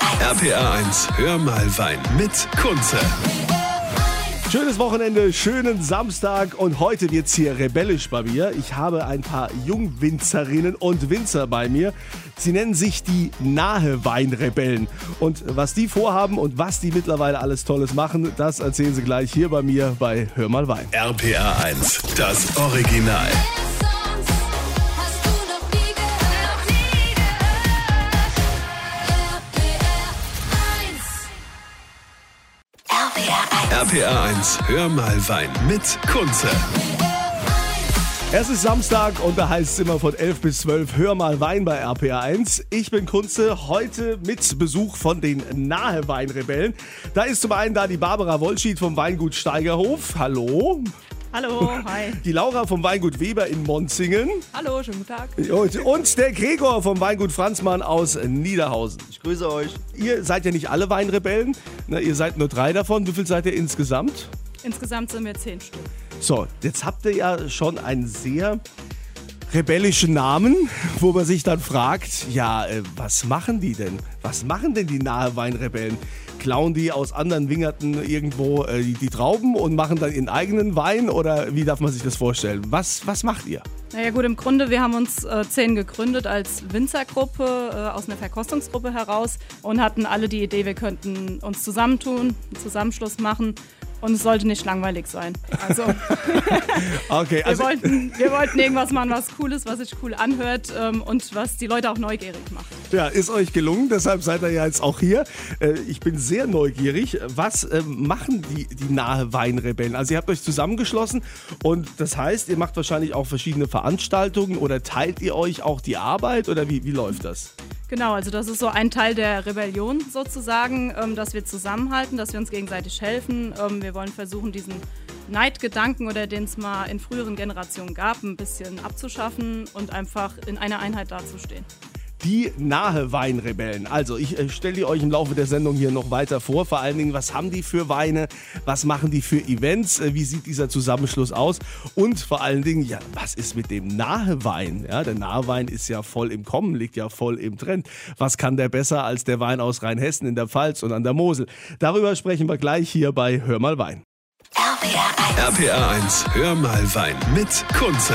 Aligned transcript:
RPA 0.00 0.72
1, 0.78 1.08
hör 1.16 1.38
mal 1.38 1.66
Wein 1.76 1.98
mit 2.16 2.48
Kunze. 2.60 2.98
Schönes 4.50 4.78
Wochenende, 4.78 5.32
schönen 5.32 5.82
Samstag 5.82 6.58
und 6.58 6.80
heute 6.80 7.10
wird's 7.10 7.34
hier 7.34 7.58
rebellisch 7.58 8.08
bei 8.08 8.22
mir. 8.22 8.52
Ich 8.58 8.74
habe 8.74 9.04
ein 9.04 9.20
paar 9.20 9.50
Jungwinzerinnen 9.66 10.74
und 10.74 11.10
Winzer 11.10 11.46
bei 11.46 11.68
mir. 11.68 11.92
Sie 12.36 12.52
nennen 12.52 12.74
sich 12.74 13.02
die 13.02 13.30
Nahe 13.38 14.04
Weinrebellen. 14.04 14.88
Und 15.20 15.44
was 15.46 15.74
die 15.74 15.86
vorhaben 15.86 16.38
und 16.38 16.58
was 16.58 16.80
die 16.80 16.90
mittlerweile 16.90 17.38
alles 17.38 17.64
Tolles 17.64 17.94
machen, 17.94 18.32
das 18.36 18.60
erzählen 18.60 18.94
sie 18.94 19.02
gleich 19.02 19.32
hier 19.32 19.50
bei 19.50 19.62
mir 19.62 19.94
bei 19.98 20.28
Hör 20.34 20.48
mal 20.48 20.66
Wein. 20.66 20.88
RPA 20.92 21.62
1, 21.62 22.02
das 22.16 22.56
Original. 22.56 23.28
RPA 33.80 34.24
1, 34.24 34.58
hör 34.66 34.90
mal 34.90 35.16
Wein 35.26 35.48
mit 35.66 35.80
Kunze. 36.12 36.48
Es 38.30 38.50
ist 38.50 38.60
Samstag 38.60 39.14
und 39.24 39.38
da 39.38 39.48
heißt 39.48 39.72
es 39.72 39.78
immer 39.78 39.98
von 39.98 40.14
11 40.14 40.40
bis 40.42 40.58
12 40.58 40.98
Hör 40.98 41.14
mal 41.14 41.40
Wein 41.40 41.64
bei 41.64 41.78
RPA 41.78 42.20
1. 42.20 42.66
Ich 42.68 42.90
bin 42.90 43.06
Kunze, 43.06 43.68
heute 43.68 44.18
mit 44.26 44.58
Besuch 44.58 44.96
von 44.96 45.22
den 45.22 45.42
Nahe 45.54 46.06
Weinrebellen. 46.08 46.74
Da 47.14 47.22
ist 47.22 47.40
zum 47.40 47.52
einen 47.52 47.72
da 47.72 47.86
die 47.86 47.96
Barbara 47.96 48.38
Wollschied 48.38 48.78
vom 48.78 48.98
Weingut 48.98 49.34
Steigerhof. 49.34 50.14
Hallo. 50.18 50.84
Hallo, 51.32 51.70
hi. 51.84 52.12
Die 52.24 52.32
Laura 52.32 52.66
vom 52.66 52.82
Weingut 52.82 53.20
Weber 53.20 53.46
in 53.46 53.62
Monzingen. 53.62 54.28
Hallo, 54.52 54.82
schönen 54.82 54.98
guten 54.98 55.16
Tag. 55.16 55.28
Und, 55.38 55.76
und 55.76 56.18
der 56.18 56.32
Gregor 56.32 56.82
vom 56.82 56.98
Weingut 56.98 57.30
Franzmann 57.30 57.82
aus 57.82 58.18
Niederhausen. 58.20 59.00
Ich 59.08 59.20
grüße 59.20 59.48
euch. 59.48 59.72
Ihr 59.94 60.24
seid 60.24 60.44
ja 60.44 60.50
nicht 60.50 60.70
alle 60.70 60.90
Weinrebellen, 60.90 61.56
ne, 61.86 62.00
ihr 62.00 62.16
seid 62.16 62.36
nur 62.36 62.48
drei 62.48 62.72
davon. 62.72 63.06
Wie 63.06 63.12
viel 63.12 63.28
seid 63.28 63.46
ihr 63.46 63.54
insgesamt? 63.54 64.28
Insgesamt 64.64 65.12
sind 65.12 65.24
wir 65.24 65.34
zehn 65.34 65.60
Stück. 65.60 65.80
So, 66.18 66.48
jetzt 66.64 66.84
habt 66.84 67.04
ihr 67.04 67.14
ja 67.14 67.48
schon 67.48 67.78
einen 67.78 68.08
sehr 68.08 68.58
rebellischen 69.54 70.12
Namen, 70.12 70.68
wo 70.98 71.12
man 71.12 71.24
sich 71.24 71.44
dann 71.44 71.60
fragt, 71.60 72.26
ja, 72.30 72.66
äh, 72.66 72.82
was 72.96 73.24
machen 73.24 73.60
die 73.60 73.74
denn? 73.74 73.98
Was 74.22 74.44
machen 74.44 74.74
denn 74.74 74.88
die 74.88 74.98
nahe 74.98 75.36
Weinrebellen? 75.36 75.96
Klauen 76.40 76.74
die 76.74 76.90
aus 76.90 77.12
anderen 77.12 77.48
Wingerten 77.48 78.02
irgendwo 78.04 78.64
äh, 78.64 78.82
die, 78.82 78.94
die 78.94 79.08
Trauben 79.08 79.54
und 79.54 79.76
machen 79.76 79.96
dann 79.98 80.12
ihren 80.12 80.28
eigenen 80.28 80.74
Wein 80.74 81.08
oder 81.08 81.54
wie 81.54 81.64
darf 81.64 81.78
man 81.78 81.92
sich 81.92 82.02
das 82.02 82.16
vorstellen? 82.16 82.62
Was, 82.70 83.06
was 83.06 83.22
macht 83.22 83.46
ihr? 83.46 83.62
Naja 83.92 84.10
gut, 84.10 84.24
im 84.24 84.36
Grunde, 84.36 84.70
wir 84.70 84.80
haben 84.80 84.94
uns 84.94 85.24
äh, 85.24 85.44
zehn 85.48 85.76
gegründet 85.76 86.26
als 86.26 86.64
Winzergruppe 86.72 87.70
äh, 87.72 87.76
aus 87.90 88.08
einer 88.08 88.16
Verkostungsgruppe 88.16 88.92
heraus 88.92 89.38
und 89.62 89.80
hatten 89.80 90.06
alle 90.06 90.28
die 90.28 90.42
Idee, 90.42 90.64
wir 90.64 90.74
könnten 90.74 91.38
uns 91.40 91.62
zusammentun, 91.62 92.20
einen 92.20 92.56
Zusammenschluss 92.60 93.18
machen 93.18 93.54
und 94.00 94.12
es 94.14 94.22
sollte 94.22 94.46
nicht 94.46 94.64
langweilig 94.64 95.06
sein. 95.06 95.32
Also 95.68 95.84
Okay, 97.08 97.38
wir, 97.38 97.46
also 97.46 97.62
wollten, 97.64 98.12
wir 98.16 98.30
wollten 98.30 98.58
irgendwas 98.58 98.90
machen, 98.90 99.10
was 99.10 99.26
cool 99.38 99.52
ist, 99.52 99.66
was 99.66 99.78
sich 99.78 99.94
cool 100.02 100.14
anhört 100.14 100.72
ähm, 100.78 101.02
und 101.02 101.34
was 101.34 101.56
die 101.56 101.66
Leute 101.66 101.90
auch 101.90 101.98
neugierig 101.98 102.40
macht. 102.52 102.66
Ja, 102.92 103.06
ist 103.06 103.30
euch 103.30 103.52
gelungen, 103.52 103.88
deshalb 103.88 104.22
seid 104.22 104.42
ihr 104.42 104.50
ja 104.50 104.66
jetzt 104.66 104.82
auch 104.82 105.00
hier. 105.00 105.24
Äh, 105.60 105.74
Ich 105.88 106.00
bin 106.00 106.18
sehr 106.18 106.46
neugierig. 106.46 107.18
Was 107.26 107.66
ähm, 107.70 108.06
machen 108.06 108.42
die, 108.54 108.66
die 108.66 108.92
nahe 108.92 109.32
Weinrebellen? 109.32 109.96
Also 109.96 110.14
ihr 110.14 110.18
habt 110.18 110.30
euch 110.30 110.42
zusammengeschlossen 110.42 111.22
und 111.62 111.88
das 111.98 112.16
heißt, 112.16 112.48
ihr 112.48 112.56
macht 112.56 112.76
wahrscheinlich 112.76 113.14
auch 113.14 113.26
verschiedene 113.26 113.68
Veranstaltungen 113.68 114.56
oder 114.58 114.82
teilt 114.82 115.20
ihr 115.20 115.34
euch 115.34 115.62
auch 115.62 115.80
die 115.80 115.96
Arbeit 115.96 116.48
oder 116.48 116.68
wie, 116.68 116.84
wie 116.84 116.92
läuft 116.92 117.24
das? 117.24 117.54
Genau, 117.90 118.12
also 118.12 118.30
das 118.30 118.46
ist 118.46 118.60
so 118.60 118.68
ein 118.68 118.88
Teil 118.92 119.16
der 119.16 119.44
Rebellion 119.46 120.00
sozusagen, 120.00 120.94
ähm, 120.96 121.16
dass 121.16 121.34
wir 121.34 121.44
zusammenhalten, 121.44 122.16
dass 122.16 122.32
wir 122.32 122.38
uns 122.38 122.48
gegenseitig 122.48 123.02
helfen. 123.02 123.52
Ähm, 123.60 123.82
wir 123.82 123.94
wollen 123.94 124.12
versuchen, 124.12 124.52
diesen 124.52 124.74
Neidgedanken 125.26 126.06
oder 126.06 126.28
den 126.28 126.44
es 126.44 126.56
mal 126.56 126.84
in 126.84 127.00
früheren 127.00 127.34
Generationen 127.34 127.92
gab, 127.92 128.22
ein 128.22 128.36
bisschen 128.36 128.78
abzuschaffen 128.84 129.64
und 129.74 129.92
einfach 129.92 130.38
in 130.46 130.56
einer 130.56 130.78
Einheit 130.78 131.10
dazustehen. 131.10 131.64
Die 132.24 132.52
nahe 132.58 133.12
Weinrebellen. 133.12 133.86
Also 133.86 134.18
ich 134.18 134.38
äh, 134.38 134.48
stelle 134.50 134.74
die 134.74 134.84
euch 134.84 135.02
im 135.02 135.10
Laufe 135.10 135.34
der 135.34 135.46
Sendung 135.46 135.74
hier 135.74 135.90
noch 135.90 136.10
weiter 136.10 136.40
vor. 136.40 136.66
Vor 136.66 136.80
allen 136.80 136.98
Dingen, 136.98 137.12
was 137.14 137.32
haben 137.32 137.50
die 137.50 137.62
für 137.62 137.88
Weine? 137.88 138.28
Was 138.66 138.84
machen 138.84 139.10
die 139.10 139.22
für 139.22 139.38
Events? 139.38 140.00
Äh, 140.00 140.12
Wie 140.14 140.24
sieht 140.24 140.44
dieser 140.46 140.68
Zusammenschluss 140.68 141.32
aus? 141.32 141.58
Und 141.94 142.20
vor 142.20 142.42
allen 142.42 142.62
Dingen, 142.62 142.82
ja, 142.82 142.98
was 143.14 143.34
ist 143.34 143.56
mit 143.56 143.70
dem 143.70 143.86
nahe 143.88 144.44
Wein? 144.44 144.86
Ja, 144.88 145.02
der 145.02 145.14
nahe 145.14 145.46
Wein 145.46 145.68
ist 145.68 145.88
ja 145.88 146.02
voll 146.02 146.30
im 146.30 146.44
Kommen, 146.44 146.74
liegt 146.74 146.96
ja 146.96 147.08
voll 147.08 147.38
im 147.38 147.56
Trend. 147.56 147.88
Was 148.18 148.36
kann 148.36 148.56
der 148.56 148.68
besser 148.68 149.04
als 149.04 149.24
der 149.24 149.40
Wein 149.40 149.60
aus 149.60 149.82
Rheinhessen 149.82 150.26
in 150.26 150.34
der 150.34 150.46
Pfalz 150.48 150.82
und 150.82 150.92
an 150.92 151.02
der 151.04 151.14
Mosel? 151.14 151.46
Darüber 151.78 152.14
sprechen 152.16 152.48
wir 152.48 152.58
gleich 152.58 152.90
hier 152.90 153.12
bei 153.12 153.40
Hör 153.40 153.58
mal 153.60 153.78
Wein. 153.78 154.02
RPR 154.54 155.08
1. 155.38 155.58
RPA 155.58 155.90
1, 155.90 156.26
hör 156.34 156.54
mal 156.54 156.94
Wein 156.94 157.16
mit 157.34 157.64
Kunze. 157.78 158.14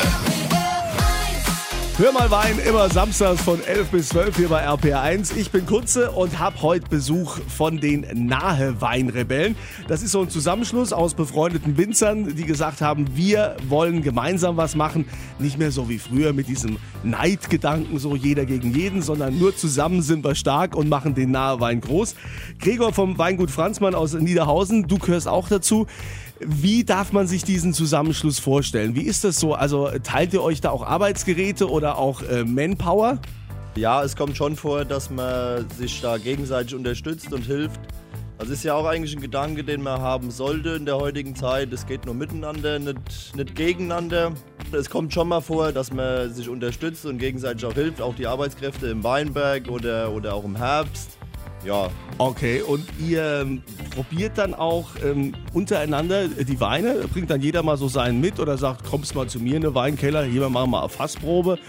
Hör 1.97 2.11
mal 2.11 2.29
Wein, 2.29 2.59
immer 2.59 2.89
samstags 2.89 3.41
von 3.41 3.63
11 3.63 3.87
bis 3.87 4.09
12 4.09 4.35
hier 4.35 4.49
bei 4.49 4.67
RPR1. 4.67 5.37
Ich 5.37 5.49
bin 5.51 5.65
Kunze 5.65 6.11
und 6.11 6.39
habe 6.39 6.61
heute 6.61 6.89
Besuch 6.89 7.39
von 7.47 7.79
den 7.79 8.05
Nahe 8.27 8.81
Weinrebellen. 8.81 9.55
Das 9.87 10.03
ist 10.03 10.11
so 10.11 10.19
ein 10.19 10.29
Zusammenschluss 10.29 10.91
aus 10.91 11.13
befreundeten 11.13 11.77
Winzern, 11.77 12.35
die 12.35 12.43
gesagt 12.43 12.81
haben, 12.81 13.15
wir 13.15 13.55
wollen 13.69 14.01
gemeinsam 14.01 14.57
was 14.57 14.75
machen. 14.75 15.05
Nicht 15.39 15.57
mehr 15.57 15.71
so 15.71 15.87
wie 15.87 15.97
früher 15.97 16.33
mit 16.33 16.49
diesem 16.49 16.79
Neidgedanken, 17.03 17.97
so 17.97 18.13
jeder 18.13 18.45
gegen 18.45 18.75
jeden, 18.75 19.01
sondern 19.01 19.39
nur 19.39 19.55
zusammen 19.55 20.01
sind 20.01 20.25
wir 20.25 20.35
stark 20.35 20.75
und 20.75 20.89
machen 20.89 21.15
den 21.15 21.31
Nahe 21.31 21.61
Wein 21.61 21.79
groß. 21.79 22.15
Gregor 22.59 22.91
vom 22.91 23.17
Weingut 23.17 23.51
Franzmann 23.51 23.95
aus 23.95 24.15
Niederhausen, 24.15 24.85
du 24.89 24.97
gehörst 24.97 25.29
auch 25.29 25.47
dazu. 25.47 25.87
Wie 26.39 26.83
darf 26.83 27.13
man 27.13 27.27
sich 27.27 27.43
diesen 27.43 27.73
Zusammenschluss 27.73 28.39
vorstellen? 28.39 28.95
Wie 28.95 29.03
ist 29.03 29.23
das 29.23 29.39
so? 29.39 29.53
Also 29.53 29.89
teilt 30.03 30.33
ihr 30.33 30.43
euch 30.43 30.59
da 30.59 30.69
auch 30.69 30.85
Arbeitsgeräte 30.85 31.69
oder 31.69 31.97
auch 31.97 32.21
äh, 32.23 32.43
Manpower? 32.43 33.19
Ja, 33.77 34.03
es 34.03 34.15
kommt 34.15 34.35
schon 34.35 34.55
vor, 34.55 34.85
dass 34.85 35.09
man 35.09 35.69
sich 35.69 36.01
da 36.01 36.17
gegenseitig 36.17 36.75
unterstützt 36.75 37.31
und 37.31 37.43
hilft. 37.43 37.79
Das 38.37 38.49
ist 38.49 38.63
ja 38.65 38.73
auch 38.73 38.85
eigentlich 38.85 39.15
ein 39.15 39.21
Gedanke, 39.21 39.63
den 39.63 39.81
man 39.81 40.01
haben 40.01 40.29
sollte 40.29 40.71
in 40.71 40.85
der 40.85 40.97
heutigen 40.97 41.35
Zeit. 41.35 41.71
Es 41.71 41.87
geht 41.87 42.05
nur 42.05 42.15
miteinander, 42.15 42.79
nicht, 42.79 43.33
nicht 43.33 43.55
gegeneinander. 43.55 44.33
Es 44.73 44.89
kommt 44.89 45.13
schon 45.13 45.29
mal 45.29 45.39
vor, 45.39 45.71
dass 45.71 45.93
man 45.93 46.33
sich 46.33 46.49
unterstützt 46.49 47.05
und 47.05 47.17
gegenseitig 47.17 47.65
auch 47.65 47.73
hilft. 47.73 48.01
Auch 48.01 48.13
die 48.13 48.27
Arbeitskräfte 48.27 48.87
im 48.87 49.05
Weinberg 49.05 49.69
oder, 49.69 50.11
oder 50.11 50.33
auch 50.33 50.43
im 50.43 50.57
Herbst. 50.57 51.17
Ja, 51.65 51.89
Okay, 52.17 52.61
und 52.61 52.85
ihr 52.97 53.41
ähm, 53.41 53.61
probiert 53.93 54.37
dann 54.37 54.53
auch 54.53 54.87
ähm, 55.03 55.33
untereinander 55.53 56.29
die 56.29 56.59
Weine? 56.61 57.05
Bringt 57.11 57.29
dann 57.29 57.41
jeder 57.41 57.61
mal 57.61 57.75
so 57.75 57.89
seinen 57.89 58.21
mit 58.21 58.39
oder 58.39 58.57
sagt, 58.57 58.85
kommst 58.85 59.15
mal 59.15 59.27
zu 59.27 59.37
mir 59.39 59.57
in 59.57 59.63
den 59.63 59.75
Weinkeller, 59.75 60.23
hier 60.23 60.39
wir 60.39 60.49
machen 60.49 60.71
mal 60.71 60.79
eine 60.79 60.89
Fassprobe? 60.89 61.59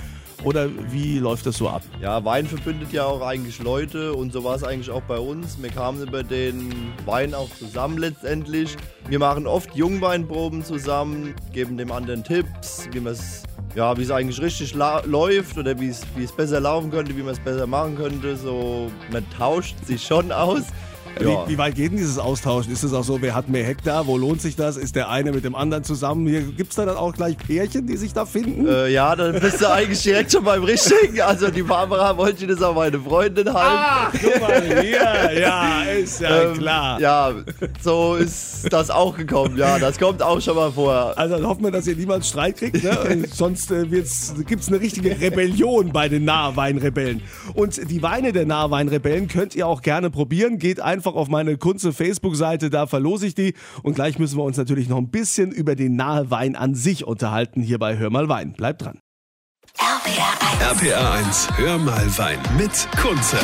Oder 0.44 0.68
wie 0.92 1.18
läuft 1.18 1.46
das 1.46 1.56
so 1.56 1.68
ab? 1.68 1.82
Ja, 2.00 2.24
Wein 2.24 2.46
verbindet 2.46 2.92
ja 2.92 3.06
auch 3.06 3.22
eigentlich 3.22 3.58
Leute 3.58 4.12
und 4.12 4.32
so 4.32 4.44
war 4.44 4.54
es 4.54 4.62
eigentlich 4.62 4.90
auch 4.90 5.02
bei 5.02 5.18
uns. 5.18 5.60
Wir 5.60 5.70
kamen 5.70 6.06
über 6.06 6.22
den 6.22 6.92
Wein 7.06 7.34
auch 7.34 7.50
zusammen 7.50 7.98
letztendlich. 7.98 8.76
Wir 9.08 9.18
machen 9.18 9.48
oft 9.48 9.74
Jungweinproben 9.74 10.62
zusammen, 10.62 11.34
geben 11.52 11.76
dem 11.76 11.90
anderen 11.90 12.22
Tipps, 12.22 12.88
wie 12.92 13.00
man 13.00 13.14
es 13.14 13.42
ja, 13.76 13.94
wie 13.98 14.02
es 14.02 14.10
eigentlich 14.10 14.40
richtig 14.40 14.74
läuft 14.74 15.58
oder 15.58 15.78
wie 15.78 15.90
es 15.90 16.00
wie 16.16 16.24
es 16.24 16.32
besser 16.32 16.60
laufen 16.60 16.90
könnte, 16.90 17.14
wie 17.14 17.22
man 17.22 17.34
es 17.34 17.38
besser 17.38 17.66
machen 17.66 17.94
könnte. 17.96 18.34
So, 18.34 18.90
man 19.12 19.24
tauscht 19.36 19.76
sich 19.84 20.02
schon 20.02 20.32
aus. 20.32 20.62
Ja. 21.20 21.46
Wie, 21.46 21.52
wie 21.52 21.58
weit 21.58 21.74
geht 21.74 21.90
denn 21.92 21.98
dieses 21.98 22.18
Austauschen? 22.18 22.72
Ist 22.72 22.82
es 22.82 22.92
auch 22.92 23.04
so, 23.04 23.22
wer 23.22 23.34
hat 23.34 23.48
mehr 23.48 23.64
Hektar? 23.64 24.06
Wo 24.06 24.16
lohnt 24.18 24.40
sich 24.42 24.56
das? 24.56 24.76
Ist 24.76 24.96
der 24.96 25.08
eine 25.08 25.32
mit 25.32 25.44
dem 25.44 25.54
anderen 25.54 25.82
zusammen? 25.84 26.26
Gibt 26.56 26.70
es 26.70 26.76
da 26.76 26.84
dann 26.84 26.96
auch 26.96 27.14
gleich 27.14 27.38
Pärchen, 27.38 27.86
die 27.86 27.96
sich 27.96 28.12
da 28.12 28.26
finden? 28.26 28.66
Äh, 28.68 28.88
ja, 28.88 29.16
dann 29.16 29.40
bist 29.40 29.60
du 29.60 29.70
eigentlich 29.70 30.02
direkt 30.02 30.32
schon 30.32 30.44
beim 30.44 30.62
Richtigen. 30.64 31.20
Also 31.22 31.48
die 31.50 31.62
Barbara 31.62 32.16
wollte 32.16 32.46
das 32.46 32.60
auch 32.62 32.74
meine 32.74 32.98
Freundin 33.00 33.46
halt. 33.52 33.56
Ah, 33.56 34.10
guck 34.12 34.40
mal 34.40 34.62
hier. 34.82 35.40
Ja, 35.40 35.82
ist 35.82 36.20
ja 36.20 36.42
Ähm, 36.50 36.58
klar. 36.58 37.00
Ja, 37.00 37.32
so 37.80 38.16
ist 38.16 38.72
das 38.72 38.90
auch 38.90 39.16
gekommen. 39.16 39.56
Ja, 39.56 39.78
das 39.78 39.98
kommt 39.98 40.22
auch 40.22 40.40
schon 40.40 40.56
mal 40.56 40.72
vor. 40.72 41.14
Also 41.16 41.36
dann 41.36 41.46
hoffen 41.46 41.64
wir, 41.64 41.70
dass 41.70 41.86
ihr 41.86 41.96
niemals 41.96 42.28
Streit 42.28 42.56
kriegt, 42.58 42.82
ne? 42.82 43.24
Sonst 43.32 43.70
äh, 43.70 43.86
gibt 43.86 44.06
es 44.60 44.68
eine 44.68 44.80
richtige 44.80 45.18
Rebellion 45.20 45.92
bei 45.92 46.08
den 46.08 46.24
Nahweinrebellen. 46.24 47.22
Und 47.54 47.90
die 47.90 48.02
Weine 48.02 48.32
der 48.32 48.46
Nahweinrebellen 48.46 49.28
könnt 49.28 49.54
ihr 49.54 49.66
auch 49.66 49.82
gerne 49.82 50.10
probieren. 50.10 50.58
Geht 50.58 50.80
einfach 50.80 51.05
auf 51.14 51.28
meine 51.28 51.56
Kunze 51.56 51.92
Facebook-Seite, 51.92 52.70
da 52.70 52.86
verlose 52.86 53.26
ich 53.26 53.34
die. 53.34 53.54
Und 53.82 53.94
gleich 53.94 54.18
müssen 54.18 54.38
wir 54.38 54.44
uns 54.44 54.56
natürlich 54.56 54.88
noch 54.88 54.98
ein 54.98 55.10
bisschen 55.10 55.52
über 55.52 55.74
den 55.74 55.96
Nahewein 55.96 56.56
an 56.56 56.74
sich 56.74 57.06
unterhalten, 57.06 57.62
hier 57.62 57.78
bei 57.78 57.96
Hör 57.96 58.10
mal 58.10 58.28
Wein. 58.28 58.52
Bleibt 58.52 58.82
dran. 58.82 58.98
RPR 59.78 60.72
1. 60.72 60.82
RPA 60.82 61.12
1, 61.12 61.48
hör 61.56 61.78
mal 61.78 62.18
Wein 62.18 62.38
mit 62.58 62.88
Kunze. 63.00 63.38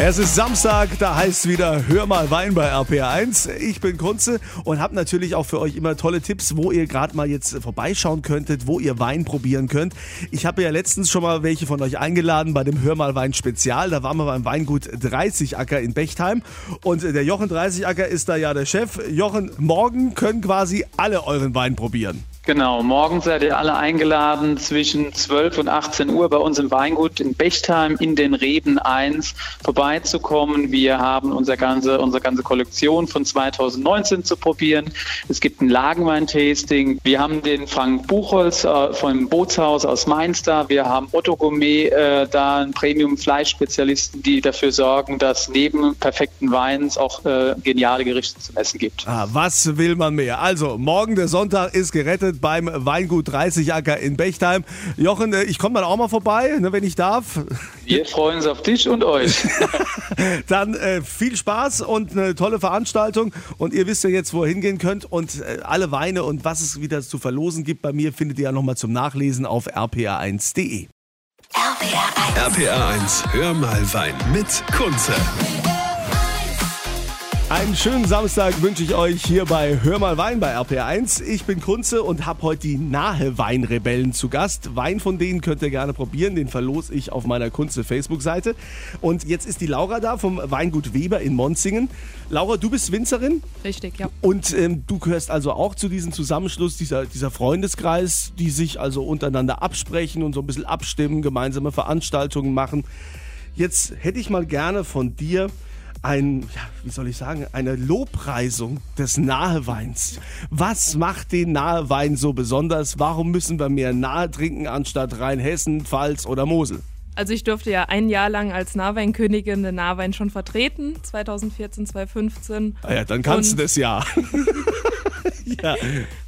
Es 0.00 0.16
ist 0.16 0.36
Samstag, 0.36 0.90
da 1.00 1.16
heißt 1.16 1.48
wieder 1.48 1.88
Hör 1.88 2.06
mal 2.06 2.30
Wein 2.30 2.54
bei 2.54 2.72
RPR1. 2.72 3.50
Ich 3.56 3.80
bin 3.80 3.98
Kunze 3.98 4.38
und 4.62 4.78
habe 4.78 4.94
natürlich 4.94 5.34
auch 5.34 5.42
für 5.42 5.60
euch 5.60 5.74
immer 5.74 5.96
tolle 5.96 6.20
Tipps, 6.20 6.56
wo 6.56 6.70
ihr 6.70 6.86
gerade 6.86 7.16
mal 7.16 7.28
jetzt 7.28 7.60
vorbeischauen 7.60 8.22
könntet, 8.22 8.68
wo 8.68 8.78
ihr 8.78 9.00
Wein 9.00 9.24
probieren 9.24 9.66
könnt. 9.66 9.94
Ich 10.30 10.46
habe 10.46 10.62
ja 10.62 10.70
letztens 10.70 11.10
schon 11.10 11.22
mal 11.22 11.42
welche 11.42 11.66
von 11.66 11.82
euch 11.82 11.98
eingeladen 11.98 12.54
bei 12.54 12.62
dem 12.62 12.80
Hör 12.80 12.94
mal 12.94 13.16
Wein 13.16 13.34
Spezial. 13.34 13.90
Da 13.90 14.04
waren 14.04 14.16
wir 14.18 14.26
beim 14.26 14.44
Weingut 14.44 14.88
30 15.00 15.58
Acker 15.58 15.80
in 15.80 15.94
Bechtheim 15.94 16.42
und 16.84 17.02
der 17.02 17.24
Jochen 17.24 17.48
30 17.48 17.84
Acker 17.84 18.06
ist 18.06 18.28
da 18.28 18.36
ja 18.36 18.54
der 18.54 18.66
Chef. 18.66 19.00
Jochen, 19.10 19.50
morgen 19.58 20.14
können 20.14 20.42
quasi 20.42 20.84
alle 20.96 21.26
euren 21.26 21.56
Wein 21.56 21.74
probieren. 21.74 22.22
Genau, 22.48 22.82
morgen 22.82 23.20
seid 23.20 23.42
ihr 23.42 23.58
alle 23.58 23.76
eingeladen 23.76 24.56
zwischen 24.56 25.12
12 25.12 25.58
und 25.58 25.68
18 25.68 26.08
Uhr 26.08 26.30
bei 26.30 26.38
uns 26.38 26.58
im 26.58 26.70
Weingut 26.70 27.20
in 27.20 27.34
Bechtheim 27.34 27.96
in 28.00 28.16
den 28.16 28.32
Reben 28.32 28.78
1 28.78 29.34
vorbeizukommen. 29.62 30.72
Wir 30.72 30.98
haben 30.98 31.30
unser 31.32 31.58
ganze, 31.58 32.00
unsere 32.00 32.22
ganze 32.22 32.42
Kollektion 32.42 33.06
von 33.06 33.26
2019 33.26 34.24
zu 34.24 34.34
probieren. 34.38 34.86
Es 35.28 35.40
gibt 35.40 35.60
ein 35.60 35.68
Lagenwein-Tasting. 35.68 37.00
Wir 37.04 37.20
haben 37.20 37.42
den 37.42 37.66
Frank 37.66 38.06
Buchholz 38.06 38.64
äh, 38.64 38.94
vom 38.94 39.28
Bootshaus 39.28 39.84
aus 39.84 40.06
Mainz 40.06 40.42
da. 40.42 40.70
Wir 40.70 40.86
haben 40.86 41.08
Otto 41.12 41.36
Gourmet 41.36 41.88
äh, 41.88 42.26
da, 42.28 42.62
einen 42.62 42.72
Premium-Fleischspezialisten, 42.72 44.22
die 44.22 44.40
dafür 44.40 44.72
sorgen, 44.72 45.18
dass 45.18 45.50
neben 45.50 45.94
perfekten 45.96 46.50
Weins 46.50 46.96
auch 46.96 47.26
äh, 47.26 47.56
geniale 47.62 48.06
Gerichte 48.06 48.40
zum 48.40 48.56
Essen 48.56 48.78
gibt. 48.78 49.06
Ah, 49.06 49.28
was 49.30 49.76
will 49.76 49.96
man 49.96 50.14
mehr? 50.14 50.40
Also, 50.40 50.78
morgen 50.78 51.14
der 51.14 51.28
Sonntag 51.28 51.74
ist 51.74 51.92
gerettet 51.92 52.37
beim 52.40 52.70
Weingut 52.72 53.28
30 53.28 53.72
Acker 53.72 53.98
in 53.98 54.16
Bechtheim. 54.16 54.64
Jochen, 54.96 55.32
äh, 55.32 55.44
ich 55.44 55.58
komme 55.58 55.76
dann 55.76 55.84
auch 55.84 55.96
mal 55.96 56.08
vorbei, 56.08 56.56
ne, 56.58 56.72
wenn 56.72 56.84
ich 56.84 56.94
darf. 56.94 57.40
Wir 57.84 58.04
freuen 58.04 58.36
uns 58.36 58.46
auf 58.46 58.62
dich 58.62 58.88
und 58.88 59.04
euch. 59.04 59.46
Dann 60.48 60.74
äh, 60.74 61.02
viel 61.02 61.36
Spaß 61.36 61.82
und 61.82 62.12
eine 62.12 62.34
tolle 62.34 62.60
Veranstaltung. 62.60 63.32
Und 63.56 63.72
ihr 63.72 63.86
wisst 63.86 64.04
ja 64.04 64.10
jetzt, 64.10 64.32
wo 64.34 64.44
ihr 64.44 64.50
hingehen 64.50 64.78
könnt. 64.78 65.10
Und 65.10 65.40
äh, 65.40 65.60
alle 65.62 65.90
Weine 65.90 66.24
und 66.24 66.44
was 66.44 66.60
es 66.60 66.80
wieder 66.80 67.02
zu 67.02 67.18
verlosen 67.18 67.64
gibt 67.64 67.82
bei 67.82 67.92
mir, 67.92 68.12
findet 68.12 68.38
ihr 68.38 68.44
ja 68.44 68.52
nochmal 68.52 68.76
zum 68.76 68.92
Nachlesen 68.92 69.46
auf 69.46 69.68
rpa1.de. 69.68 70.88
RPR 71.54 72.04
1. 72.36 72.58
RPR 72.58 72.86
1, 72.88 73.24
hör 73.32 73.54
mal 73.54 73.94
Wein 73.94 74.14
mit 74.32 74.62
Kunze. 74.76 75.14
Einen 77.50 77.74
schönen 77.74 78.04
Samstag 78.04 78.60
wünsche 78.60 78.82
ich 78.82 78.94
euch 78.94 79.24
hier 79.24 79.46
bei 79.46 79.80
Hör 79.82 79.98
mal 79.98 80.18
Wein 80.18 80.38
bei 80.38 80.54
RPR1. 80.54 81.22
Ich 81.24 81.44
bin 81.44 81.62
Kunze 81.62 82.02
und 82.02 82.26
habe 82.26 82.42
heute 82.42 82.68
die 82.68 82.76
Nahe 82.76 83.38
Weinrebellen 83.38 84.12
zu 84.12 84.28
Gast. 84.28 84.76
Wein 84.76 85.00
von 85.00 85.16
denen 85.16 85.40
könnt 85.40 85.62
ihr 85.62 85.70
gerne 85.70 85.94
probieren, 85.94 86.34
den 86.34 86.48
verlose 86.48 86.92
ich 86.92 87.10
auf 87.10 87.24
meiner 87.24 87.48
Kunze 87.48 87.84
Facebook-Seite. 87.84 88.54
Und 89.00 89.24
jetzt 89.24 89.46
ist 89.46 89.62
die 89.62 89.66
Laura 89.66 89.98
da 89.98 90.18
vom 90.18 90.38
Weingut 90.44 90.92
Weber 90.92 91.20
in 91.20 91.34
Monzingen. 91.34 91.88
Laura, 92.28 92.58
du 92.58 92.68
bist 92.68 92.92
Winzerin 92.92 93.42
Richtig, 93.64 93.98
ja. 93.98 94.10
und 94.20 94.52
ähm, 94.52 94.84
du 94.86 94.98
gehörst 94.98 95.30
also 95.30 95.52
auch 95.52 95.74
zu 95.74 95.88
diesem 95.88 96.12
Zusammenschluss, 96.12 96.76
dieser, 96.76 97.06
dieser 97.06 97.30
Freundeskreis, 97.30 98.34
die 98.38 98.50
sich 98.50 98.78
also 98.78 99.04
untereinander 99.04 99.62
absprechen 99.62 100.22
und 100.22 100.34
so 100.34 100.40
ein 100.40 100.46
bisschen 100.46 100.66
abstimmen, 100.66 101.22
gemeinsame 101.22 101.72
Veranstaltungen 101.72 102.52
machen. 102.52 102.84
Jetzt 103.56 103.94
hätte 103.98 104.20
ich 104.20 104.28
mal 104.28 104.44
gerne 104.44 104.84
von 104.84 105.16
dir 105.16 105.48
ein, 106.08 106.40
ja, 106.40 106.62
wie 106.84 106.90
soll 106.90 107.06
ich 107.08 107.18
sagen, 107.18 107.46
eine 107.52 107.76
Lobpreisung 107.76 108.80
des 108.96 109.18
Naheweins. 109.18 110.18
Was 110.48 110.96
macht 110.96 111.32
den 111.32 111.52
Nahewein 111.52 112.16
so 112.16 112.32
besonders? 112.32 112.98
Warum 112.98 113.30
müssen 113.30 113.58
wir 113.58 113.68
mehr 113.68 113.92
Nahe 113.92 114.30
trinken 114.30 114.66
anstatt 114.66 115.20
Rheinhessen, 115.20 115.84
Pfalz 115.84 116.24
oder 116.24 116.46
Mosel? 116.46 116.80
Also 117.14 117.34
ich 117.34 117.44
durfte 117.44 117.70
ja 117.70 117.84
ein 117.84 118.08
Jahr 118.08 118.30
lang 118.30 118.52
als 118.52 118.74
Nahweinkönigin 118.74 119.62
den 119.62 119.74
Nahwein 119.74 120.14
schon 120.14 120.30
vertreten, 120.30 120.94
2014, 121.02 121.84
2015. 121.84 122.76
Ah 122.82 122.94
ja, 122.94 123.04
dann 123.04 123.22
kannst 123.22 123.52
Und 123.52 123.58
du 123.58 123.64
das 123.64 123.76
ja. 123.76 124.02
ja. 125.62 125.76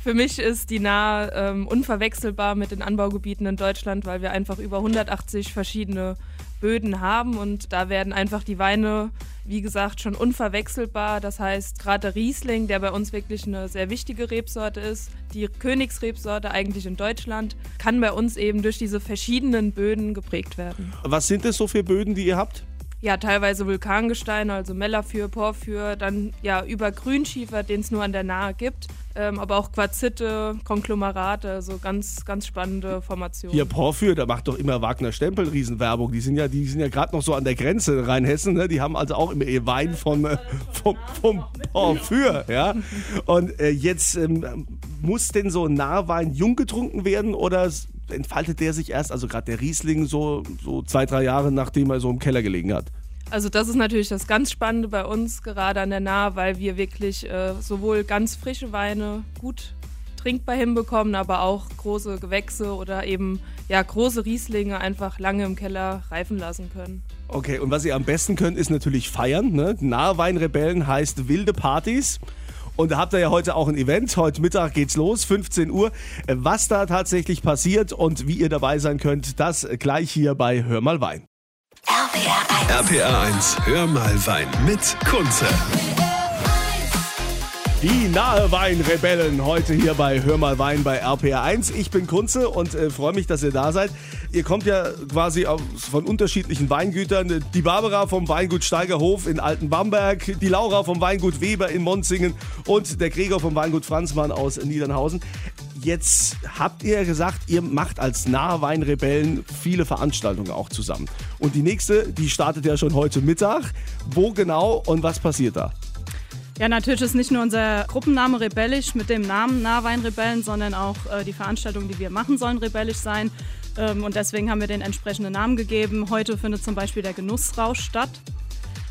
Für 0.02 0.12
mich 0.12 0.38
ist 0.38 0.68
die 0.68 0.80
Nahe 0.80 1.32
ähm, 1.34 1.66
unverwechselbar 1.66 2.54
mit 2.54 2.70
den 2.70 2.82
Anbaugebieten 2.82 3.46
in 3.46 3.56
Deutschland, 3.56 4.04
weil 4.04 4.20
wir 4.20 4.32
einfach 4.32 4.58
über 4.58 4.78
180 4.78 5.54
verschiedene 5.54 6.16
Böden 6.60 7.00
haben 7.00 7.36
und 7.36 7.72
da 7.72 7.88
werden 7.88 8.12
einfach 8.12 8.44
die 8.44 8.58
Weine, 8.58 9.10
wie 9.44 9.60
gesagt, 9.60 10.00
schon 10.00 10.14
unverwechselbar. 10.14 11.20
Das 11.20 11.40
heißt, 11.40 11.78
gerade 11.78 12.08
der 12.08 12.14
Riesling, 12.14 12.68
der 12.68 12.78
bei 12.78 12.92
uns 12.92 13.12
wirklich 13.12 13.46
eine 13.46 13.68
sehr 13.68 13.90
wichtige 13.90 14.30
Rebsorte 14.30 14.80
ist, 14.80 15.10
die 15.34 15.46
Königsrebsorte 15.46 16.50
eigentlich 16.50 16.86
in 16.86 16.96
Deutschland, 16.96 17.56
kann 17.78 18.00
bei 18.00 18.12
uns 18.12 18.36
eben 18.36 18.62
durch 18.62 18.78
diese 18.78 19.00
verschiedenen 19.00 19.72
Böden 19.72 20.14
geprägt 20.14 20.58
werden. 20.58 20.92
Was 21.02 21.26
sind 21.26 21.44
das 21.44 21.56
so 21.56 21.66
für 21.66 21.82
Böden, 21.82 22.14
die 22.14 22.26
ihr 22.26 22.36
habt? 22.36 22.64
Ja, 23.02 23.16
teilweise 23.16 23.66
Vulkangesteine, 23.66 24.52
also 24.52 24.74
Mellafür, 24.74 25.28
Porphyr, 25.28 25.96
dann 25.96 26.34
ja 26.42 26.62
über 26.62 26.92
Grünschiefer, 26.92 27.62
den 27.62 27.80
es 27.80 27.90
nur 27.90 28.02
an 28.02 28.12
der 28.12 28.24
Nahe 28.24 28.52
gibt, 28.52 28.88
ähm, 29.14 29.38
aber 29.38 29.56
auch 29.56 29.72
Quarzite, 29.72 30.56
Konglomerate, 30.64 31.50
also 31.50 31.78
ganz, 31.78 32.26
ganz 32.26 32.46
spannende 32.46 33.00
Formationen. 33.00 33.54
Hier 33.54 33.64
Porphyr, 33.64 34.14
da 34.14 34.26
macht 34.26 34.48
doch 34.48 34.58
immer 34.58 34.82
Wagner 34.82 35.12
Stempel 35.12 35.48
Riesenwerbung. 35.48 36.12
Die 36.12 36.20
sind 36.20 36.36
ja, 36.36 36.46
die 36.46 36.66
sind 36.66 36.80
ja 36.80 36.88
gerade 36.88 37.16
noch 37.16 37.22
so 37.22 37.34
an 37.34 37.44
der 37.44 37.54
Grenze 37.54 38.06
Rheinhessen. 38.06 38.52
Ne? 38.52 38.68
Die 38.68 38.82
haben 38.82 38.96
also 38.96 39.14
auch 39.14 39.30
immer 39.30 39.44
ihr 39.44 39.64
Wein 39.64 39.94
vom, 39.94 40.26
äh, 40.26 40.36
vom, 40.72 40.96
vom 41.22 41.44
Porphyr. 41.72 42.44
Ja? 42.48 42.74
Und 43.24 43.58
äh, 43.60 43.70
jetzt 43.70 44.14
ähm, 44.16 44.66
muss 45.00 45.28
denn 45.28 45.50
so 45.50 45.64
ein 45.64 45.74
Nahwein 45.74 46.34
jung 46.34 46.54
getrunken 46.54 47.06
werden 47.06 47.34
oder 47.34 47.70
entfaltet 48.12 48.60
der 48.60 48.72
sich 48.72 48.90
erst, 48.90 49.12
also 49.12 49.28
gerade 49.28 49.46
der 49.46 49.60
Riesling, 49.60 50.06
so, 50.06 50.42
so 50.62 50.82
zwei, 50.82 51.06
drei 51.06 51.22
Jahre 51.24 51.52
nachdem 51.52 51.90
er 51.90 52.00
so 52.00 52.10
im 52.10 52.18
Keller 52.18 52.42
gelegen 52.42 52.72
hat? 52.72 52.86
Also 53.30 53.48
das 53.48 53.68
ist 53.68 53.76
natürlich 53.76 54.08
das 54.08 54.26
ganz 54.26 54.50
Spannende 54.50 54.88
bei 54.88 55.04
uns 55.04 55.42
gerade 55.42 55.80
an 55.80 55.90
der 55.90 56.00
Nahe, 56.00 56.34
weil 56.34 56.58
wir 56.58 56.76
wirklich 56.76 57.28
äh, 57.30 57.54
sowohl 57.60 58.02
ganz 58.02 58.34
frische 58.34 58.72
Weine 58.72 59.22
gut 59.38 59.74
trinkbar 60.16 60.56
hinbekommen, 60.56 61.14
aber 61.14 61.42
auch 61.42 61.68
große 61.76 62.18
Gewächse 62.18 62.74
oder 62.74 63.06
eben 63.06 63.40
ja 63.68 63.82
große 63.82 64.24
Rieslinge 64.24 64.78
einfach 64.78 65.18
lange 65.18 65.44
im 65.44 65.56
Keller 65.56 66.02
reifen 66.10 66.38
lassen 66.38 66.70
können. 66.72 67.02
Okay, 67.28 67.58
und 67.58 67.70
was 67.70 67.84
ihr 67.84 67.94
am 67.94 68.04
besten 68.04 68.36
könnt, 68.36 68.58
ist 68.58 68.70
natürlich 68.70 69.10
feiern. 69.10 69.52
Ne? 69.52 69.76
Nahweinrebellen 69.80 70.86
heißt 70.86 71.28
wilde 71.28 71.52
Partys. 71.52 72.18
Und 72.76 72.92
da 72.92 72.98
habt 72.98 73.12
ihr 73.12 73.18
ja 73.18 73.30
heute 73.30 73.54
auch 73.54 73.68
ein 73.68 73.76
Event. 73.76 74.16
Heute 74.16 74.40
Mittag 74.40 74.74
geht's 74.74 74.96
los, 74.96 75.24
15 75.24 75.70
Uhr. 75.70 75.92
Was 76.26 76.68
da 76.68 76.86
tatsächlich 76.86 77.42
passiert 77.42 77.92
und 77.92 78.26
wie 78.26 78.34
ihr 78.34 78.48
dabei 78.48 78.78
sein 78.78 78.98
könnt, 78.98 79.38
das 79.40 79.68
gleich 79.78 80.10
hier 80.10 80.34
bei 80.34 80.64
Hör 80.64 80.80
mal 80.80 81.00
Wein. 81.00 81.24
RPR 81.86 82.36
1. 82.68 82.90
RPR 82.90 83.20
1, 83.20 83.56
hör 83.64 83.86
mal 83.86 84.26
Wein 84.26 84.48
mit 84.64 84.96
Kunze. 85.08 85.46
Die 87.82 88.08
nahe 88.08 88.52
Weinrebellen 88.52 89.42
heute 89.42 89.72
hier 89.72 89.94
bei 89.94 90.22
Hör 90.22 90.36
mal 90.36 90.58
Wein 90.58 90.84
bei 90.84 91.02
RPR1. 91.02 91.74
Ich 91.74 91.90
bin 91.90 92.06
Kunze 92.06 92.50
und 92.50 92.74
äh, 92.74 92.90
freue 92.90 93.14
mich, 93.14 93.26
dass 93.26 93.42
ihr 93.42 93.52
da 93.52 93.72
seid. 93.72 93.90
Ihr 94.32 94.44
kommt 94.44 94.64
ja 94.64 94.90
quasi 95.10 95.46
aus, 95.46 95.60
von 95.90 96.04
unterschiedlichen 96.04 96.70
Weingütern. 96.70 97.44
Die 97.52 97.62
Barbara 97.62 98.06
vom 98.06 98.28
Weingut 98.28 98.62
Steigerhof 98.62 99.26
in 99.26 99.40
Altenbamberg, 99.40 100.38
die 100.40 100.46
Laura 100.46 100.84
vom 100.84 101.00
Weingut 101.00 101.40
Weber 101.40 101.68
in 101.68 101.82
Monzingen 101.82 102.34
und 102.64 103.00
der 103.00 103.10
Gregor 103.10 103.40
vom 103.40 103.56
Weingut 103.56 103.84
Franzmann 103.84 104.30
aus 104.30 104.62
Niedernhausen. 104.62 105.20
Jetzt 105.82 106.36
habt 106.56 106.84
ihr 106.84 107.04
gesagt, 107.04 107.48
ihr 107.48 107.60
macht 107.60 107.98
als 107.98 108.28
nahe 108.28 108.60
Weinrebellen 108.60 109.44
viele 109.62 109.84
Veranstaltungen 109.84 110.52
auch 110.52 110.68
zusammen. 110.68 111.06
Und 111.40 111.56
die 111.56 111.62
nächste, 111.62 112.06
die 112.06 112.30
startet 112.30 112.64
ja 112.64 112.76
schon 112.76 112.94
heute 112.94 113.20
Mittag. 113.20 113.72
Wo 114.12 114.32
genau 114.32 114.80
und 114.86 115.02
was 115.02 115.18
passiert 115.18 115.56
da? 115.56 115.72
Ja, 116.60 116.68
natürlich 116.68 117.00
ist 117.00 117.14
nicht 117.14 117.30
nur 117.30 117.42
unser 117.42 117.84
Gruppenname 117.88 118.38
rebellisch 118.38 118.94
mit 118.94 119.08
dem 119.08 119.22
Namen 119.22 119.62
Nahweinrebellen, 119.62 120.42
sondern 120.42 120.74
auch 120.74 120.96
äh, 121.10 121.24
die 121.24 121.32
Veranstaltungen, 121.32 121.88
die 121.88 121.98
wir 121.98 122.10
machen, 122.10 122.36
sollen 122.36 122.58
rebellisch 122.58 122.98
sein. 122.98 123.30
Ähm, 123.80 124.04
und 124.04 124.14
deswegen 124.14 124.50
haben 124.50 124.60
wir 124.60 124.68
den 124.68 124.82
entsprechenden 124.82 125.32
Namen 125.32 125.56
gegeben. 125.56 126.10
Heute 126.10 126.36
findet 126.36 126.62
zum 126.62 126.74
Beispiel 126.74 127.02
der 127.02 127.14
Genussrausch 127.14 127.80
statt. 127.80 128.10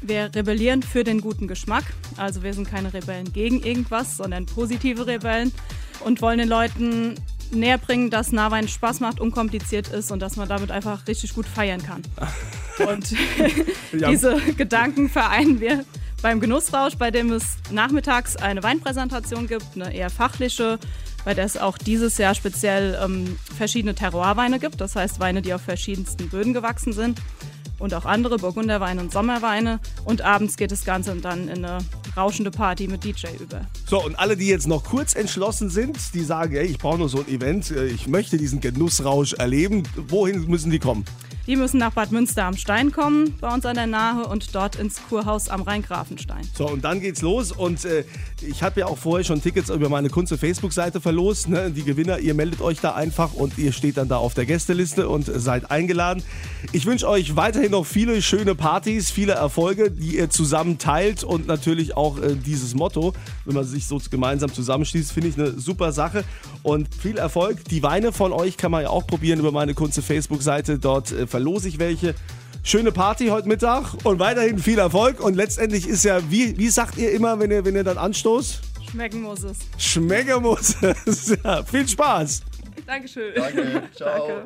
Wir 0.01 0.31
rebellieren 0.33 0.81
für 0.81 1.03
den 1.03 1.21
guten 1.21 1.47
Geschmack. 1.47 1.83
Also 2.17 2.41
wir 2.41 2.53
sind 2.53 2.69
keine 2.69 2.93
Rebellen 2.93 3.31
gegen 3.31 3.61
irgendwas, 3.61 4.17
sondern 4.17 4.45
positive 4.45 5.05
Rebellen 5.05 5.51
und 6.03 6.21
wollen 6.21 6.39
den 6.39 6.47
Leuten 6.49 7.15
näher 7.51 7.77
bringen, 7.77 8.09
dass 8.09 8.31
Nahwein 8.31 8.67
Spaß 8.67 8.99
macht, 8.99 9.19
unkompliziert 9.19 9.89
ist 9.89 10.11
und 10.11 10.21
dass 10.21 10.35
man 10.37 10.47
damit 10.47 10.71
einfach 10.71 11.07
richtig 11.07 11.33
gut 11.33 11.45
feiern 11.45 11.83
kann. 11.83 12.01
Und 12.87 13.11
Ja. 13.91 14.09
diese 14.09 14.37
Gedanken 14.55 15.09
vereinen 15.09 15.59
wir 15.59 15.83
beim 16.21 16.39
Genussrausch, 16.39 16.95
bei 16.95 17.11
dem 17.11 17.29
es 17.33 17.57
nachmittags 17.71 18.37
eine 18.37 18.63
Weinpräsentation 18.63 19.47
gibt, 19.47 19.65
eine 19.75 19.93
eher 19.93 20.09
fachliche, 20.09 20.79
der 21.33 21.45
es 21.45 21.57
auch 21.57 21.77
dieses 21.77 22.17
Jahr 22.17 22.35
speziell 22.35 22.97
ähm, 23.03 23.37
verschiedene 23.57 23.95
Terroirweine 23.95 24.59
gibt, 24.59 24.81
das 24.81 24.95
heißt 24.95 25.19
Weine, 25.19 25.41
die 25.41 25.53
auf 25.53 25.61
verschiedensten 25.61 26.29
Böden 26.29 26.53
gewachsen 26.53 26.93
sind 26.93 27.19
und 27.79 27.93
auch 27.93 28.05
andere 28.05 28.37
Burgunderweine 28.37 29.01
und 29.01 29.11
Sommerweine. 29.11 29.79
Und 30.05 30.21
abends 30.21 30.57
geht 30.57 30.71
das 30.71 30.85
Ganze 30.85 31.15
dann 31.15 31.47
in 31.47 31.65
eine 31.65 31.79
rauschende 32.15 32.51
Party 32.51 32.87
mit 32.87 33.03
DJ 33.03 33.27
über. 33.39 33.61
So, 33.87 34.03
und 34.03 34.17
alle, 34.19 34.37
die 34.37 34.47
jetzt 34.47 34.67
noch 34.67 34.83
kurz 34.83 35.15
entschlossen 35.15 35.69
sind, 35.69 35.97
die 36.13 36.23
sagen, 36.23 36.55
ey, 36.55 36.65
ich 36.65 36.77
brauche 36.77 36.97
nur 36.97 37.09
so 37.09 37.19
ein 37.19 37.27
Event, 37.27 37.71
äh, 37.71 37.87
ich 37.87 38.07
möchte 38.07 38.37
diesen 38.37 38.59
Genussrausch 38.59 39.33
erleben, 39.33 39.83
wohin 39.95 40.47
müssen 40.47 40.71
die 40.71 40.79
kommen? 40.79 41.05
Die 41.47 41.55
müssen 41.55 41.77
nach 41.77 41.93
Bad 41.93 42.11
Münster 42.11 42.45
am 42.45 42.57
Stein 42.57 42.91
kommen, 42.91 43.35
bei 43.39 43.53
uns 43.53 43.65
an 43.65 43.75
der 43.75 43.87
Nahe, 43.87 44.27
und 44.27 44.53
dort 44.53 44.75
ins 44.75 45.01
Kurhaus 45.09 45.49
am 45.49 45.63
Rheingrafenstein. 45.63 46.47
So, 46.55 46.67
und 46.67 46.83
dann 46.83 47.01
geht's 47.01 47.21
los. 47.21 47.51
Und 47.51 47.85
äh, 47.85 48.03
ich 48.41 48.63
habe 48.63 48.81
ja 48.81 48.85
auch 48.85 48.97
vorher 48.97 49.23
schon 49.23 49.41
Tickets 49.41 49.69
über 49.69 49.89
meine 49.89 50.09
Kunze 50.09 50.37
Facebook-Seite 50.37 51.01
verlost. 51.01 51.49
Ne? 51.49 51.71
Die 51.71 51.83
Gewinner, 51.83 52.19
ihr 52.19 52.33
meldet 52.33 52.61
euch 52.61 52.79
da 52.79 52.93
einfach 52.93 53.33
und 53.33 53.57
ihr 53.57 53.71
steht 53.71 53.97
dann 53.97 54.07
da 54.07 54.17
auf 54.17 54.33
der 54.33 54.45
Gästeliste 54.45 55.09
und 55.09 55.25
seid 55.25 55.71
eingeladen. 55.71 56.23
Ich 56.71 56.85
wünsche 56.85 57.07
euch 57.07 57.35
weiterhin 57.35 57.71
noch 57.71 57.85
viele 57.85 58.21
schöne 58.21 58.55
Partys, 58.55 59.09
viele 59.09 59.33
Erfolge, 59.33 59.91
die 59.91 60.17
ihr 60.17 60.29
zusammen 60.29 60.77
teilt 60.77 61.23
und 61.23 61.47
natürlich 61.47 61.95
auch 61.97 62.19
äh, 62.19 62.35
dieses 62.35 62.75
Motto, 62.75 63.13
wenn 63.45 63.55
man 63.55 63.65
sich 63.65 63.87
so 63.87 63.99
gemeinsam 64.09 64.53
zusammenschließt, 64.53 65.11
finde 65.11 65.29
ich 65.29 65.37
eine 65.37 65.59
super 65.59 65.91
Sache. 65.91 66.23
Und 66.63 66.93
viel 66.93 67.17
Erfolg. 67.17 67.63
Die 67.65 67.83
Weine 67.83 68.11
von 68.11 68.33
euch 68.33 68.57
kann 68.57 68.71
man 68.71 68.83
ja 68.83 68.89
auch 68.89 69.07
probieren 69.07 69.39
über 69.39 69.51
meine 69.51 69.73
Kunze 69.73 70.01
Facebook-Seite. 70.01 70.79
Dort 70.79 71.11
äh, 71.11 71.27
verlose 71.29 71.67
ich 71.67 71.79
welche. 71.79 72.15
Schöne 72.63 72.91
Party 72.91 73.27
heute 73.27 73.47
Mittag 73.47 73.93
und 74.03 74.19
weiterhin 74.19 74.59
viel 74.59 74.79
Erfolg. 74.79 75.21
Und 75.21 75.35
letztendlich 75.35 75.87
ist 75.87 76.03
ja, 76.03 76.19
wie, 76.29 76.57
wie 76.57 76.69
sagt 76.69 76.97
ihr 76.97 77.11
immer, 77.11 77.39
wenn 77.39 77.51
ihr, 77.51 77.63
wenn 77.63 77.75
ihr 77.75 77.83
dann 77.83 77.97
anstoßt? 77.97 78.61
Schmecken 78.91 79.21
muss 79.21 79.43
es. 79.43 79.59
Schmecker 79.77 80.39
muss 80.39 80.75
es. 80.81 81.37
Ja, 81.43 81.63
viel 81.63 81.87
Spaß. 81.87 82.41
Dankeschön. 82.85 83.33
Danke, 83.35 83.83
ciao. 83.95 84.27
Danke. 84.27 84.43